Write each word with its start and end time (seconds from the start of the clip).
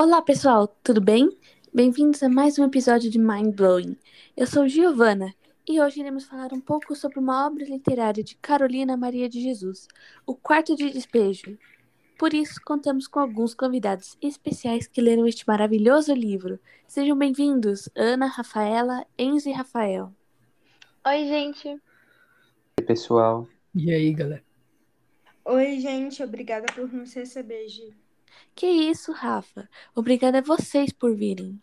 Olá, 0.00 0.22
pessoal, 0.22 0.68
tudo 0.84 1.00
bem? 1.00 1.28
Bem-vindos 1.74 2.22
a 2.22 2.28
mais 2.28 2.56
um 2.56 2.64
episódio 2.64 3.10
de 3.10 3.18
Mind 3.18 3.52
Blowing. 3.52 3.96
Eu 4.36 4.46
sou 4.46 4.68
Giovana 4.68 5.34
e 5.68 5.80
hoje 5.80 5.98
iremos 5.98 6.22
falar 6.22 6.52
um 6.52 6.60
pouco 6.60 6.94
sobre 6.94 7.18
uma 7.18 7.44
obra 7.44 7.64
literária 7.64 8.22
de 8.22 8.36
Carolina 8.36 8.96
Maria 8.96 9.28
de 9.28 9.40
Jesus, 9.40 9.88
O 10.24 10.36
Quarto 10.36 10.76
de 10.76 10.88
Despejo. 10.88 11.58
Por 12.16 12.32
isso, 12.32 12.60
contamos 12.64 13.08
com 13.08 13.18
alguns 13.18 13.54
convidados 13.54 14.16
especiais 14.22 14.86
que 14.86 15.00
leram 15.00 15.26
este 15.26 15.44
maravilhoso 15.48 16.14
livro. 16.14 16.60
Sejam 16.86 17.18
bem-vindos, 17.18 17.88
Ana, 17.96 18.26
Rafaela, 18.26 19.04
Enzo 19.18 19.48
e 19.48 19.52
Rafael. 19.52 20.12
Oi, 21.04 21.26
gente. 21.26 21.68
Oi, 21.70 22.86
pessoal. 22.86 23.48
E 23.74 23.92
aí, 23.92 24.12
galera? 24.12 24.44
Oi, 25.44 25.80
gente. 25.80 26.22
Obrigada 26.22 26.72
por 26.72 26.88
nos 26.92 27.12
receber, 27.14 27.66
Gi. 27.68 28.07
Que 28.54 28.66
isso, 28.66 29.12
Rafa. 29.12 29.68
Obrigada 29.94 30.38
a 30.38 30.42
vocês 30.42 30.92
por 30.92 31.14
virem. 31.14 31.60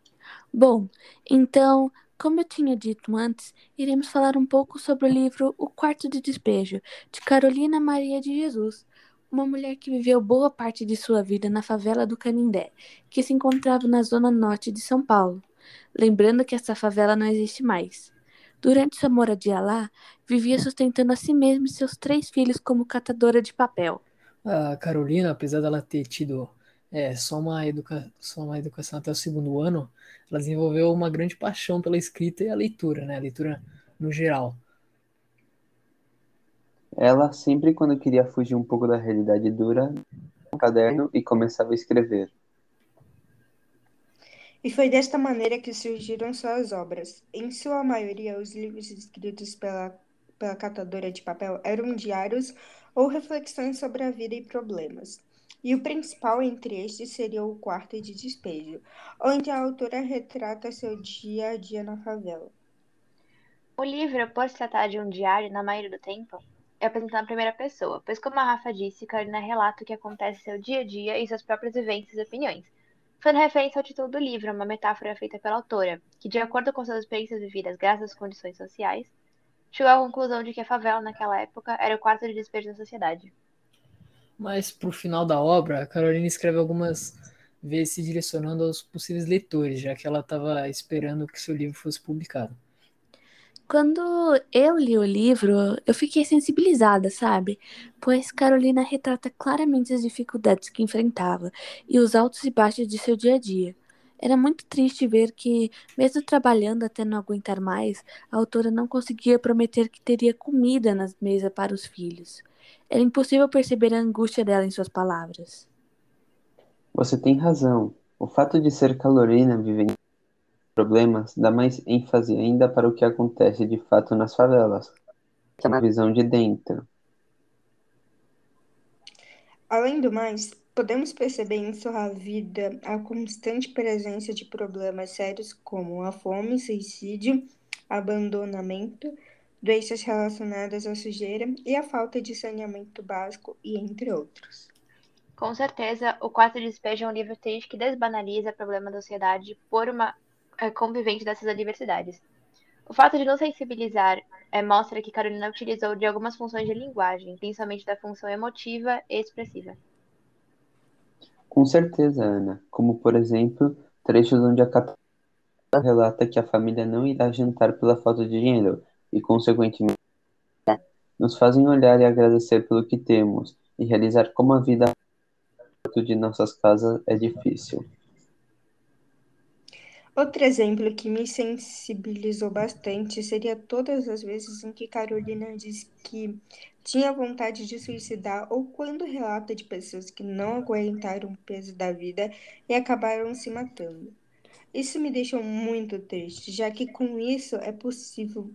Bom, 0.53 0.88
então, 1.29 1.91
como 2.17 2.39
eu 2.39 2.45
tinha 2.45 2.75
dito 2.77 3.15
antes, 3.15 3.53
iremos 3.77 4.07
falar 4.07 4.38
um 4.38 4.45
pouco 4.45 4.79
sobre 4.79 5.09
o 5.09 5.11
livro 5.11 5.53
O 5.57 5.69
Quarto 5.69 6.09
de 6.09 6.21
Despejo, 6.21 6.81
de 7.11 7.21
Carolina 7.21 7.79
Maria 7.79 8.21
de 8.21 8.33
Jesus, 8.33 8.85
uma 9.29 9.45
mulher 9.45 9.75
que 9.75 9.91
viveu 9.91 10.21
boa 10.21 10.49
parte 10.49 10.85
de 10.85 10.95
sua 10.95 11.21
vida 11.21 11.49
na 11.49 11.61
favela 11.61 12.07
do 12.07 12.15
Canindé, 12.15 12.71
que 13.09 13.21
se 13.21 13.33
encontrava 13.33 13.88
na 13.88 14.02
zona 14.02 14.31
norte 14.31 14.71
de 14.71 14.79
São 14.79 15.05
Paulo. 15.05 15.43
Lembrando 15.97 16.45
que 16.45 16.55
essa 16.55 16.73
favela 16.73 17.16
não 17.16 17.25
existe 17.25 17.61
mais. 17.61 18.13
Durante 18.61 18.95
sua 18.95 19.09
moradia 19.09 19.59
lá, 19.59 19.91
vivia 20.25 20.57
sustentando 20.57 21.11
a 21.11 21.16
si 21.16 21.33
mesma 21.33 21.66
e 21.66 21.69
seus 21.69 21.97
três 21.97 22.29
filhos 22.29 22.57
como 22.57 22.85
catadora 22.85 23.41
de 23.41 23.53
papel. 23.53 24.02
A 24.45 24.77
Carolina, 24.77 25.31
apesar 25.31 25.59
dela 25.59 25.81
ter 25.81 26.06
tido 26.06 26.47
é, 26.92 27.16
só, 27.16 27.39
uma 27.39 27.66
educa... 27.66 28.11
só 28.19 28.42
uma 28.42 28.59
educação 28.59 29.00
até 29.00 29.09
o 29.09 29.16
segundo 29.16 29.59
ano, 29.59 29.89
ela 30.30 30.39
desenvolveu 30.39 30.92
uma 30.92 31.09
grande 31.09 31.36
paixão 31.36 31.81
pela 31.81 31.97
escrita 31.97 32.44
e 32.44 32.50
a 32.50 32.56
leitura, 32.56 33.06
né? 33.06 33.17
A 33.17 33.22
leitura 33.22 33.61
no 34.00 34.11
geral. 34.11 34.56
Ela 36.95 37.34
sempre 37.34 37.73
quando 37.73 38.00
queria 38.00 38.23
fugir 38.23 38.56
um 38.56 38.64
pouco 38.64 38.88
da 38.88 38.97
realidade 38.97 39.52
dura, 39.52 39.94
um 40.53 40.58
caderno 40.58 41.09
e 41.14 41.22
começava 41.22 41.72
a 41.72 41.75
escrever. 41.75 42.31
E 44.64 44.72
foi 44.72 44.89
desta 44.89 45.17
maneira 45.17 45.59
que 45.59 45.73
surgiram 45.73 46.34
suas 46.34 46.72
obras. 46.72 47.23
Em 47.34 47.52
sua 47.52 47.84
maioria, 47.84 48.39
os 48.39 48.56
livros 48.56 48.89
escritos 48.89 49.56
pela, 49.56 49.95
pela 50.39 50.56
catadora 50.56 51.12
de 51.12 51.22
papel 51.22 51.59
eram 51.64 51.94
diários 51.95 52.53
ou 52.95 53.07
reflexões 53.07 53.77
sobre 53.77 54.03
a 54.03 54.09
vida 54.09 54.33
e 54.33 54.41
problemas. 54.41 55.21
E 55.61 55.75
o 55.75 55.83
principal 55.83 56.41
entre 56.41 56.85
estes 56.85 57.11
seria 57.11 57.43
o 57.43 57.59
Quarto 57.59 58.01
de 58.01 58.13
Despejo, 58.13 58.81
onde 59.19 59.51
a 59.51 59.59
autora 59.59 59.99
retrata 59.99 60.71
seu 60.71 61.01
dia 61.01 61.49
a 61.49 61.57
dia 61.57 61.83
na 61.83 61.97
favela. 61.97 62.49
O 63.77 63.83
livro, 63.83 64.29
por 64.29 64.47
se 64.49 64.55
tratar 64.55 64.88
de 64.88 64.99
um 64.99 65.09
diário, 65.09 65.51
na 65.51 65.61
maioria 65.61 65.89
do 65.89 65.99
tempo, 65.99 66.41
é 66.79 66.85
apresentado 66.85 67.21
na 67.21 67.27
primeira 67.27 67.51
pessoa, 67.51 68.01
pois, 68.05 68.19
como 68.19 68.39
a 68.39 68.43
Rafa 68.43 68.71
disse, 68.71 69.05
Carolina 69.05 69.39
relata 69.39 69.83
o 69.83 69.85
que 69.85 69.93
acontece 69.93 70.43
seu 70.43 70.61
dia 70.61 70.79
a 70.79 70.83
dia 70.85 71.19
e 71.19 71.27
suas 71.27 71.41
próprias 71.41 71.73
vivências 71.73 72.17
e 72.17 72.21
opiniões. 72.21 72.63
Fazendo 73.19 73.41
referência 73.41 73.79
ao 73.79 73.83
título 73.83 74.07
do 74.07 74.19
livro, 74.19 74.53
uma 74.53 74.66
metáfora 74.66 75.16
feita 75.16 75.39
pela 75.39 75.55
autora, 75.55 76.01
que, 76.19 76.29
de 76.29 76.38
acordo 76.38 76.71
com 76.71 76.85
suas 76.85 76.99
experiências 76.99 77.41
vividas 77.41 77.75
graças 77.75 78.11
às 78.11 78.16
condições 78.17 78.55
sociais, 78.55 79.11
chegou 79.71 79.91
à 79.91 79.97
conclusão 79.97 80.44
de 80.44 80.53
que 80.53 80.61
a 80.61 80.66
favela, 80.66 81.02
naquela 81.02 81.39
época, 81.39 81.77
era 81.80 81.95
o 81.95 81.99
quarto 81.99 82.27
de 82.27 82.33
despejo 82.33 82.69
da 82.69 82.75
sociedade. 82.75 83.31
Mas, 84.38 84.72
pro 84.72 84.91
final 84.91 85.25
da 85.25 85.39
obra, 85.39 85.81
a 85.81 85.88
Carolina 85.88 86.27
escreve 86.27 86.57
algumas 86.57 87.16
vezes 87.61 87.94
se 87.95 88.03
direcionando 88.03 88.63
aos 88.63 88.81
possíveis 88.81 89.25
leitores, 89.25 89.79
já 89.79 89.95
que 89.95 90.06
ela 90.06 90.19
estava 90.19 90.67
esperando 90.69 91.28
que 91.28 91.41
seu 91.41 91.56
livro 91.56 91.78
fosse 91.78 92.00
publicado. 92.00 92.56
Quando 93.67 94.00
eu 94.53 94.78
li 94.78 94.95
o 94.95 95.03
livro, 95.03 95.75
eu 95.88 95.94
fiquei 95.94 96.23
sensibilizada, 96.23 97.09
sabe? 97.09 97.57
Pois 98.00 98.31
Carolina 98.31 98.84
retrata 98.84 99.31
claramente 99.35 99.91
as 99.91 100.03
dificuldades 100.03 100.69
que 100.69 100.84
enfrentava 100.84 101.51
e 101.90 101.97
os 101.97 102.13
altos 102.13 102.44
e 102.44 102.51
baixos 102.51 102.88
de 102.88 103.00
seu 103.00 103.16
dia 103.16 103.35
a 103.35 103.40
dia. 103.40 103.75
Era 104.20 104.38
muito 104.38 104.66
triste 104.66 105.08
ver 105.08 105.31
que, 105.31 105.72
mesmo 105.98 106.22
trabalhando 106.22 106.84
até 106.84 107.03
não 107.03 107.18
aguentar 107.18 107.59
mais, 107.59 108.03
a 108.31 108.38
autora 108.38 108.72
não 108.72 108.88
conseguia 108.88 109.38
prometer 109.38 109.90
que 109.90 110.02
teria 110.02 110.34
comida 110.34 110.96
na 110.96 111.08
mesa 111.22 111.50
para 111.50 111.74
os 111.74 111.86
filhos. 111.86 112.42
Era 112.90 113.02
impossível 113.02 113.50
perceber 113.50 113.94
a 113.94 114.00
angústia 114.00 114.46
dela 114.46 114.66
em 114.66 114.72
suas 114.72 114.90
palavras. 114.90 115.68
Você 116.94 117.18
tem 117.18 117.38
razão. 117.38 117.94
O 118.18 118.28
fato 118.28 118.59
de 118.59 118.72
ser 118.72 118.98
Carolina 118.98 119.58
vivendo 119.58 119.94
problemas 120.74 121.34
dá 121.36 121.52
mais 121.52 121.82
ênfase 121.86 122.36
ainda 122.36 122.68
para 122.68 122.88
o 122.88 122.94
que 122.94 123.03
acontece 123.03 123.66
de 123.66 123.78
fato 123.78 124.16
nas 124.16 124.36
favelas, 124.36 124.92
que 125.58 125.66
é 125.66 125.70
uma 125.70 125.82
visão 125.82 126.12
de 126.12 126.24
dentro. 126.24 126.88
Além 129.70 130.00
do 130.00 130.12
mais, 130.12 130.52
podemos 130.75 131.13
perceber 131.13 131.56
em 131.56 131.74
sua 131.74 132.09
vida 132.09 132.78
a 132.84 133.00
constante 133.00 133.69
presença 133.69 134.34
de 134.34 134.44
problemas 134.44 135.12
sérios 135.12 135.53
como 135.53 136.03
a 136.03 136.12
fome, 136.12 136.59
suicídio, 136.59 137.47
abandonamento, 137.90 139.18
doenças 139.64 140.03
relacionadas 140.03 140.85
à 140.85 140.94
sujeira 140.94 141.47
e 141.66 141.78
a 141.78 141.81
falta 141.81 142.22
de 142.22 142.35
saneamento 142.35 143.02
básico, 143.02 143.56
e 143.64 143.80
entre 143.80 144.12
outros. 144.12 144.68
Com 145.34 145.56
certeza, 145.56 146.18
O 146.19 146.30
Quarto 146.30 146.59
de 146.59 146.66
Despejo 146.66 147.06
é 147.06 147.08
um 147.08 147.12
livro 147.12 147.38
triste 147.38 147.69
que 147.69 147.78
desbanaliza 147.78 148.50
o 148.50 148.53
problema 148.53 148.91
da 148.91 149.02
sociedade 149.02 149.58
por 149.69 149.88
uma 149.88 150.14
é, 150.58 150.69
convivente 150.69 151.24
dessas 151.24 151.47
adversidades. 151.47 152.22
O 152.88 152.94
fato 152.94 153.18
de 153.18 153.24
não 153.24 153.38
sensibilizar 153.38 154.22
é, 154.52 154.62
mostra 154.62 155.02
que 155.02 155.12
Carolina 155.12 155.50
utilizou 155.50 155.96
de 155.96 156.06
algumas 156.06 156.35
funções 156.35 156.68
de 156.68 156.74
linguagem, 156.74 157.38
principalmente 157.38 157.85
da 157.85 157.96
função 157.96 158.30
emotiva 158.30 159.02
e 159.09 159.19
expressiva. 159.19 159.75
Com 161.55 161.66
certeza, 161.66 162.21
Ana. 162.21 162.61
Como, 162.69 162.99
por 162.99 163.16
exemplo, 163.16 163.77
trechos 164.03 164.41
onde 164.41 164.61
a 164.61 164.69
Catarina 164.69 164.97
relata 165.81 166.27
que 166.27 166.38
a 166.38 166.43
família 166.43 166.85
não 166.85 167.07
irá 167.07 167.31
jantar 167.31 167.71
pela 167.79 167.95
falta 167.95 168.25
de 168.25 168.29
dinheiro 168.29 168.83
e, 169.11 169.21
consequentemente, 169.21 169.95
nos 171.17 171.38
fazem 171.38 171.66
olhar 171.66 172.01
e 172.01 172.03
agradecer 172.03 172.67
pelo 172.67 172.83
que 172.83 172.97
temos 172.97 173.55
e 173.79 173.85
realizar 173.85 174.33
como 174.33 174.51
a 174.51 174.59
vida 174.59 174.91
de 175.95 176.13
nossas 176.13 176.51
casas 176.51 177.01
é 177.07 177.16
difícil. 177.16 177.85
Outro 180.16 180.46
exemplo 180.46 180.96
que 180.96 181.09
me 181.09 181.28
sensibilizou 181.28 182.50
bastante 182.50 183.22
seria 183.22 183.53
todas 183.53 184.08
as 184.08 184.24
vezes 184.24 184.64
em 184.64 184.72
que 184.72 184.88
Carolina 184.88 185.58
diz 185.58 185.92
que 186.03 186.40
tinha 186.86 187.12
vontade 187.12 187.66
de 187.68 187.78
suicidar 187.78 188.48
ou 188.50 188.64
quando 188.66 189.03
relata 189.03 189.53
de 189.53 189.66
pessoas 189.66 190.09
que 190.09 190.24
não 190.24 190.56
aguentaram 190.56 191.34
o 191.34 191.38
peso 191.40 191.76
da 191.76 191.92
vida 191.92 192.31
e 192.70 192.74
acabaram 192.74 193.36
se 193.36 193.50
matando. 193.50 194.14
Isso 194.74 195.00
me 195.02 195.12
deixou 195.12 195.44
muito 195.44 196.00
triste, 196.00 196.50
já 196.50 196.72
que 196.72 196.88
com 196.88 197.20
isso 197.20 197.58
é 197.58 197.74
possível 197.74 198.53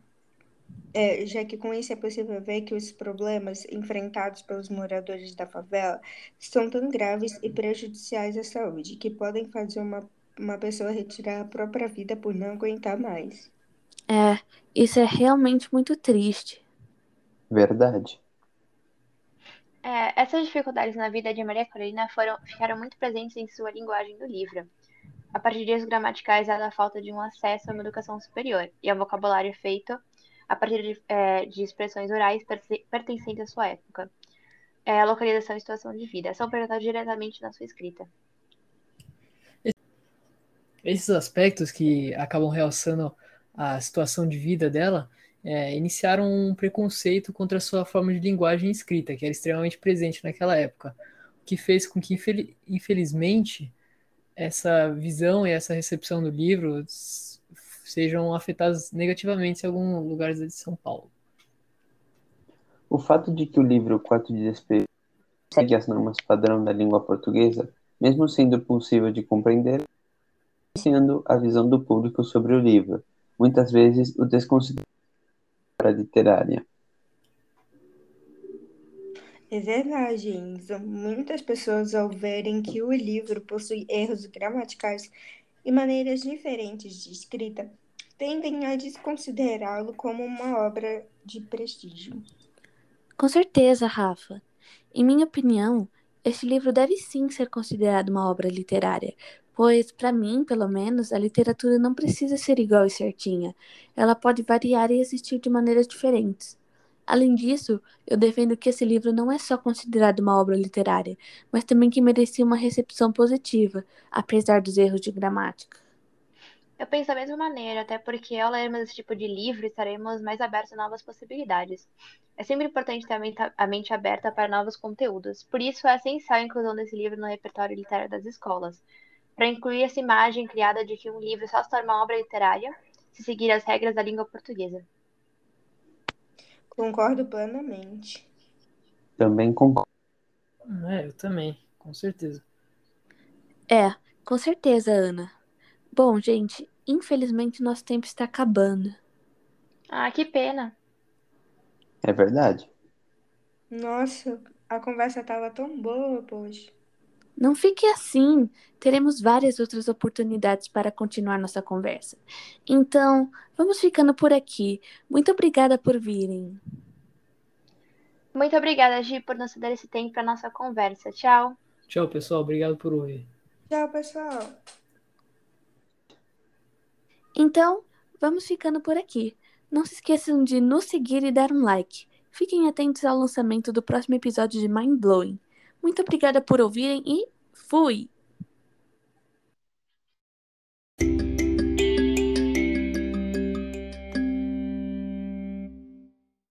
é, 0.94 1.26
já 1.26 1.44
que 1.44 1.56
com 1.56 1.74
isso 1.74 1.92
é 1.92 1.96
possível 1.96 2.40
ver 2.40 2.62
que 2.62 2.74
os 2.74 2.90
problemas 2.90 3.64
enfrentados 3.70 4.42
pelos 4.42 4.68
moradores 4.68 5.34
da 5.34 5.46
favela 5.46 6.00
são 6.38 6.70
tão 6.70 6.88
graves 6.88 7.38
e 7.42 7.50
prejudiciais 7.50 8.36
à 8.36 8.42
saúde 8.44 8.96
que 8.96 9.10
podem 9.10 9.46
fazer 9.50 9.80
uma 9.80 10.08
uma 10.40 10.58
pessoa 10.58 10.90
retirar 10.90 11.40
a 11.40 11.44
própria 11.44 11.88
vida 11.88 12.16
por 12.16 12.34
não 12.34 12.52
aguentar 12.52 12.98
mais. 12.98 13.50
É, 14.08 14.38
isso 14.74 14.98
é 14.98 15.04
realmente 15.04 15.72
muito 15.72 15.96
triste. 15.96 16.64
Verdade. 17.50 18.20
É, 19.82 20.20
essas 20.20 20.46
dificuldades 20.46 20.96
na 20.96 21.08
vida 21.08 21.32
de 21.32 21.42
Maria 21.42 21.64
Carolina 21.64 22.08
foram, 22.08 22.36
ficaram 22.44 22.76
muito 22.76 22.96
presentes 22.98 23.36
em 23.36 23.48
sua 23.48 23.70
linguagem 23.70 24.16
do 24.18 24.26
livro. 24.26 24.68
A 25.32 25.38
partir 25.38 25.64
de 25.64 25.70
erros 25.70 25.84
gramaticais 25.84 26.48
da 26.48 26.70
falta 26.70 27.00
de 27.00 27.12
um 27.12 27.20
acesso 27.20 27.70
a 27.70 27.74
uma 27.74 27.82
educação 27.82 28.20
superior 28.20 28.68
e 28.82 28.90
ao 28.90 28.98
vocabulário 28.98 29.54
feito 29.54 29.96
a 30.48 30.56
partir 30.56 30.82
de, 30.82 31.02
é, 31.08 31.46
de 31.46 31.62
expressões 31.62 32.10
orais 32.10 32.42
pertencentes 32.90 33.40
à 33.40 33.46
sua 33.46 33.68
época. 33.68 34.10
É, 34.84 35.00
a 35.00 35.04
localização 35.04 35.56
e 35.56 35.60
situação 35.60 35.92
de 35.92 36.06
vida 36.06 36.34
são 36.34 36.48
apresentados 36.48 36.82
diretamente 36.82 37.40
na 37.40 37.52
sua 37.52 37.64
escrita. 37.64 38.04
Esses 40.84 41.10
aspectos 41.10 41.70
que 41.70 42.14
acabam 42.14 42.48
realçando 42.48 43.12
a 43.54 43.80
situação 43.80 44.26
de 44.28 44.38
vida 44.38 44.70
dela 44.70 45.10
é, 45.44 45.76
iniciaram 45.76 46.30
um 46.32 46.54
preconceito 46.54 47.32
contra 47.32 47.58
a 47.58 47.60
sua 47.60 47.84
forma 47.84 48.12
de 48.12 48.20
linguagem 48.20 48.70
escrita, 48.70 49.14
que 49.16 49.24
era 49.24 49.32
extremamente 49.32 49.78
presente 49.78 50.22
naquela 50.22 50.56
época, 50.56 50.94
o 51.42 51.44
que 51.44 51.56
fez 51.56 51.86
com 51.86 52.00
que, 52.00 52.18
infelizmente, 52.68 53.72
essa 54.36 54.90
visão 54.90 55.46
e 55.46 55.50
essa 55.50 55.74
recepção 55.74 56.22
do 56.22 56.30
livro 56.30 56.84
sejam 56.88 58.34
afetadas 58.34 58.92
negativamente 58.92 59.64
em 59.64 59.66
alguns 59.66 60.06
lugares 60.06 60.38
de 60.38 60.50
São 60.50 60.76
Paulo. 60.76 61.10
O 62.88 62.98
fato 62.98 63.32
de 63.32 63.46
que 63.46 63.58
o 63.58 63.62
livro 63.62 63.98
Quarto 64.00 64.32
de 64.32 64.42
Despejo 64.42 64.84
segue 65.52 65.74
as 65.74 65.86
normas 65.86 66.16
padrão 66.26 66.64
da 66.64 66.72
língua 66.72 67.00
portuguesa 67.00 67.68
mesmo 68.00 68.26
sendo 68.26 68.58
possível 68.58 69.12
de 69.12 69.22
compreender, 69.22 69.82
influenciando 70.76 71.22
a 71.26 71.36
visão 71.36 71.68
do 71.68 71.80
público 71.80 72.22
sobre 72.22 72.54
o 72.54 72.60
livro, 72.60 73.02
muitas 73.38 73.72
vezes 73.72 74.16
o 74.16 74.24
desconsiderando 74.24 74.86
a 75.82 75.90
literária. 75.90 76.64
É 79.50 79.58
verdade, 79.58 80.30
Enzo. 80.30 80.78
Muitas 80.78 81.42
pessoas, 81.42 81.94
ao 81.94 82.08
verem 82.08 82.62
que 82.62 82.82
o 82.82 82.92
livro 82.92 83.40
possui 83.40 83.84
erros 83.88 84.24
gramaticais 84.26 85.10
e 85.64 85.72
maneiras 85.72 86.20
diferentes 86.20 87.02
de 87.02 87.12
escrita, 87.12 87.68
tendem 88.16 88.64
a 88.66 88.76
desconsiderá-lo 88.76 89.92
como 89.94 90.22
uma 90.22 90.58
obra 90.58 91.04
de 91.24 91.40
prestígio. 91.40 92.22
Com 93.18 93.28
certeza, 93.28 93.88
Rafa. 93.88 94.40
Em 94.94 95.04
minha 95.04 95.24
opinião, 95.24 95.88
este 96.24 96.46
livro 96.46 96.72
deve 96.72 96.96
sim 96.96 97.28
ser 97.30 97.48
considerado 97.48 98.10
uma 98.10 98.30
obra 98.30 98.48
literária, 98.48 99.14
pois, 99.54 99.92
para 99.92 100.12
mim, 100.12 100.44
pelo 100.44 100.68
menos, 100.68 101.12
a 101.12 101.18
literatura 101.18 101.78
não 101.78 101.94
precisa 101.94 102.36
ser 102.36 102.58
igual 102.58 102.86
e 102.86 102.90
certinha. 102.90 103.54
Ela 103.96 104.14
pode 104.14 104.42
variar 104.42 104.90
e 104.90 105.00
existir 105.00 105.38
de 105.38 105.50
maneiras 105.50 105.86
diferentes. 105.86 106.58
Além 107.06 107.34
disso, 107.34 107.82
eu 108.06 108.16
defendo 108.16 108.56
que 108.56 108.68
esse 108.68 108.84
livro 108.84 109.12
não 109.12 109.32
é 109.32 109.38
só 109.38 109.58
considerado 109.58 110.20
uma 110.20 110.40
obra 110.40 110.56
literária, 110.56 111.18
mas 111.50 111.64
também 111.64 111.90
que 111.90 112.00
merecia 112.00 112.44
uma 112.44 112.56
recepção 112.56 113.12
positiva, 113.12 113.84
apesar 114.10 114.60
dos 114.60 114.78
erros 114.78 115.00
de 115.00 115.10
gramática. 115.10 115.78
Eu 116.78 116.86
penso 116.86 117.08
da 117.08 117.14
mesma 117.14 117.36
maneira, 117.36 117.82
até 117.82 117.98
porque 117.98 118.38
ao 118.38 118.50
lermos 118.50 118.80
esse 118.80 118.94
tipo 118.94 119.14
de 119.14 119.26
livro 119.26 119.66
estaremos 119.66 120.22
mais 120.22 120.40
abertos 120.40 120.72
a 120.72 120.76
novas 120.76 121.02
possibilidades. 121.02 121.86
É 122.36 122.42
sempre 122.42 122.66
importante 122.68 123.06
ter 123.06 123.52
a 123.58 123.66
mente 123.66 123.92
aberta 123.92 124.32
para 124.32 124.48
novos 124.48 124.76
conteúdos, 124.76 125.42
por 125.42 125.60
isso 125.60 125.86
é 125.86 125.96
essencial 125.96 126.38
a 126.38 126.42
inclusão 126.42 126.74
desse 126.74 126.96
livro 126.96 127.20
no 127.20 127.26
repertório 127.26 127.76
literário 127.76 128.08
das 128.08 128.24
escolas, 128.24 128.82
para 129.40 129.48
incluir 129.48 129.84
essa 129.84 129.98
imagem 129.98 130.46
criada 130.46 130.84
de 130.84 130.98
que 130.98 131.10
um 131.10 131.18
livro 131.18 131.48
só 131.48 131.62
se 131.62 131.70
torna 131.70 131.94
uma 131.94 132.02
obra 132.02 132.14
literária 132.14 132.76
se 133.10 133.22
seguir 133.22 133.50
as 133.50 133.64
regras 133.64 133.94
da 133.94 134.02
língua 134.02 134.26
portuguesa. 134.26 134.86
Concordo 136.68 137.24
plenamente. 137.24 138.28
Também 139.16 139.50
concordo. 139.54 139.88
É, 140.90 141.06
eu 141.06 141.14
também, 141.14 141.58
com 141.78 141.94
certeza. 141.94 142.44
É, 143.66 143.94
com 144.26 144.36
certeza, 144.36 144.92
Ana. 144.92 145.32
Bom, 145.90 146.20
gente, 146.20 146.68
infelizmente 146.86 147.62
nosso 147.62 147.82
tempo 147.82 148.04
está 148.04 148.24
acabando. 148.24 148.94
Ah, 149.88 150.10
que 150.10 150.26
pena. 150.26 150.76
É 152.02 152.12
verdade. 152.12 152.70
Nossa, 153.70 154.38
a 154.68 154.78
conversa 154.78 155.20
estava 155.20 155.50
tão 155.50 155.80
boa, 155.80 156.22
poxa. 156.24 156.70
Não 157.36 157.54
fique 157.54 157.86
assim. 157.86 158.50
Teremos 158.78 159.20
várias 159.20 159.58
outras 159.58 159.88
oportunidades 159.88 160.68
para 160.68 160.90
continuar 160.90 161.38
nossa 161.38 161.60
conversa. 161.60 162.16
Então, 162.66 163.30
vamos 163.56 163.80
ficando 163.80 164.14
por 164.14 164.32
aqui. 164.32 164.80
Muito 165.08 165.30
obrigada 165.32 165.76
por 165.76 165.98
virem. 165.98 166.58
Muito 168.32 168.56
obrigada, 168.56 169.02
Gi, 169.02 169.20
por 169.20 169.36
nos 169.36 169.54
dar 169.56 169.72
esse 169.72 169.88
tempo 169.88 170.12
para 170.12 170.22
nossa 170.22 170.50
conversa. 170.50 171.10
Tchau. 171.10 171.56
Tchau, 171.88 172.08
pessoal. 172.08 172.42
Obrigado 172.42 172.76
por 172.76 172.92
ouvir. 172.92 173.26
Tchau, 173.68 173.88
pessoal. 173.88 174.38
Então, 177.36 177.84
vamos 178.20 178.46
ficando 178.46 178.80
por 178.80 178.96
aqui. 178.96 179.36
Não 179.70 179.84
se 179.84 179.94
esqueçam 179.94 180.42
de 180.42 180.60
nos 180.60 180.84
seguir 180.84 181.22
e 181.24 181.32
dar 181.32 181.52
um 181.52 181.62
like. 181.62 182.06
Fiquem 182.30 182.68
atentos 182.68 183.04
ao 183.04 183.18
lançamento 183.18 183.72
do 183.72 183.82
próximo 183.82 184.14
episódio 184.14 184.60
de 184.60 184.68
Mind 184.68 184.98
Blowing. 184.98 185.38
Muito 185.82 186.02
obrigada 186.02 186.40
por 186.40 186.60
ouvirem 186.60 187.02
e 187.06 187.26
fui! 187.52 188.08